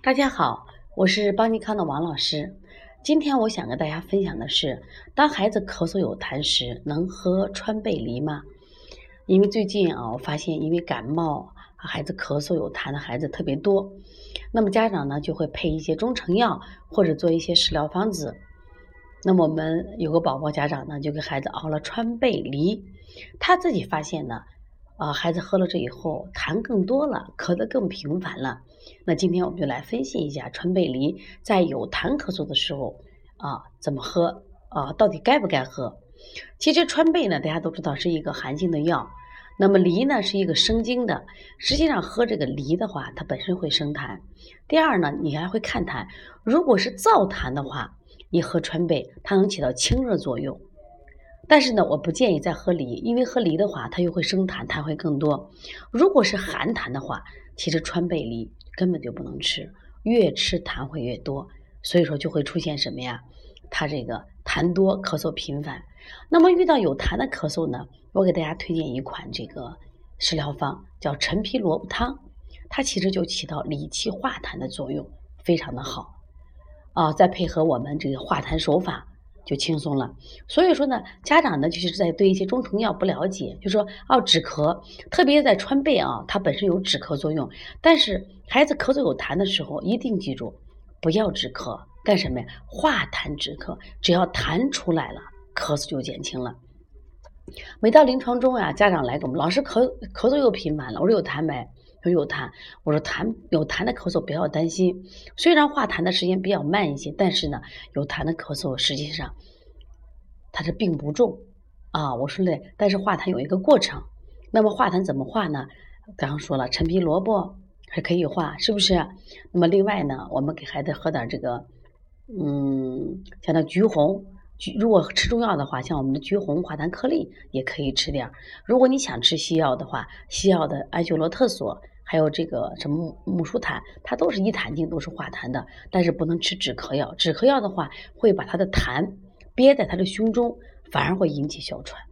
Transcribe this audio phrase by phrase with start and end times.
[0.00, 0.64] 大家好，
[0.94, 2.56] 我是邦尼康的王老师。
[3.02, 4.80] 今天我想跟大家分享的是，
[5.12, 8.42] 当孩子咳嗽有痰时，能喝川贝梨吗？
[9.26, 13.92] 因为最近啊，我发现因为感冒，孩子咳嗽有痰的孩子特别多，
[14.52, 18.36] 那么家长呢就会配一些中成药或者做一些食疗方子。
[19.24, 22.84] 那么我们有个宝宝家长呢，就给孩子熬了川贝梨，
[23.40, 24.42] 他自己发现呢。
[24.98, 28.60] 啊，孩子喝了这以后，痰更多了，咳得更频繁了。
[29.04, 32.96] 那今天我们就来分析一下川贝梨在有痰咳嗽的时候
[33.36, 35.96] 啊怎么喝啊，到底该不该喝？
[36.58, 39.08] 其实川贝呢，大家都知道是一个寒性的药，
[39.56, 41.24] 那么梨呢是一个生津的。
[41.58, 44.18] 实际上喝这个梨的话，它本身会生痰。
[44.66, 46.04] 第二呢，你还会看痰，
[46.42, 47.96] 如果是燥痰的话，
[48.30, 50.60] 你喝川贝，它能起到清热作用。
[51.48, 55.50] 但是呢，我不建议再喝梨，因为喝梨的话，它又会生痰，痰会更多。
[55.90, 57.24] 如果是寒痰的话，
[57.56, 59.72] 其实川贝梨根本就不能吃，
[60.02, 61.48] 越吃痰会越多，
[61.82, 63.22] 所以说就会出现什么呀？
[63.70, 65.82] 它这个痰多，咳嗽频繁。
[66.28, 69.74] 那么遇到有痰的咳嗽呢，我给大家推荐一款这个
[70.18, 72.18] 食疗方，叫陈皮萝卜汤，
[72.68, 75.08] 它其实就起到理气化痰的作用，
[75.42, 76.14] 非常的好。
[76.92, 79.06] 啊，再配合我们这个化痰手法。
[79.48, 80.14] 就轻松了，
[80.46, 84.78] 所以说呢，家长呢就是在对一些中成药不了解，就说哦止咳，
[85.10, 87.48] 特别在川贝啊，它本身有止咳作用，
[87.80, 90.52] 但是孩子咳嗽有痰的时候，一定记住
[91.00, 92.46] 不要止咳，干什么呀？
[92.66, 95.20] 化痰止咳，只要痰出来了，
[95.54, 96.54] 咳嗽就减轻了。
[97.80, 99.82] 每到临床中呀，家长来给我们，老师咳
[100.12, 101.66] 咳嗽又频繁了，我说有痰没？
[102.00, 102.48] 他说有痰，
[102.84, 105.04] 我说痰有痰的咳嗽不要担心，
[105.36, 107.60] 虽然化痰的时间比较慢一些，但是呢，
[107.94, 109.34] 有痰的咳嗽实际上
[110.52, 111.38] 它是病不重
[111.90, 112.14] 啊。
[112.14, 114.00] 我说嘞，但是化痰有一个过程，
[114.52, 115.66] 那么化痰怎么化呢？
[116.16, 117.56] 刚刚说了，陈皮萝卜
[117.90, 118.94] 还可以化，是不是？
[119.50, 121.66] 那么另外呢，我们给孩子喝点这个，
[122.28, 124.24] 嗯，像那橘红。
[124.58, 128.28] 橘如果吃中药的话，像我们的橘红化痰颗粒也可以吃点。
[128.64, 135.64] 如果你想吃西药的话，西药的安修罗特索，还有这个什么木舒坦，它都是一痰净，都是化痰的。
[135.90, 139.08] 但是不能吃止咳药，止咳药的话会把它的痰
[139.54, 140.58] 憋在它的胸中，
[140.90, 142.02] 反而会引起哮喘。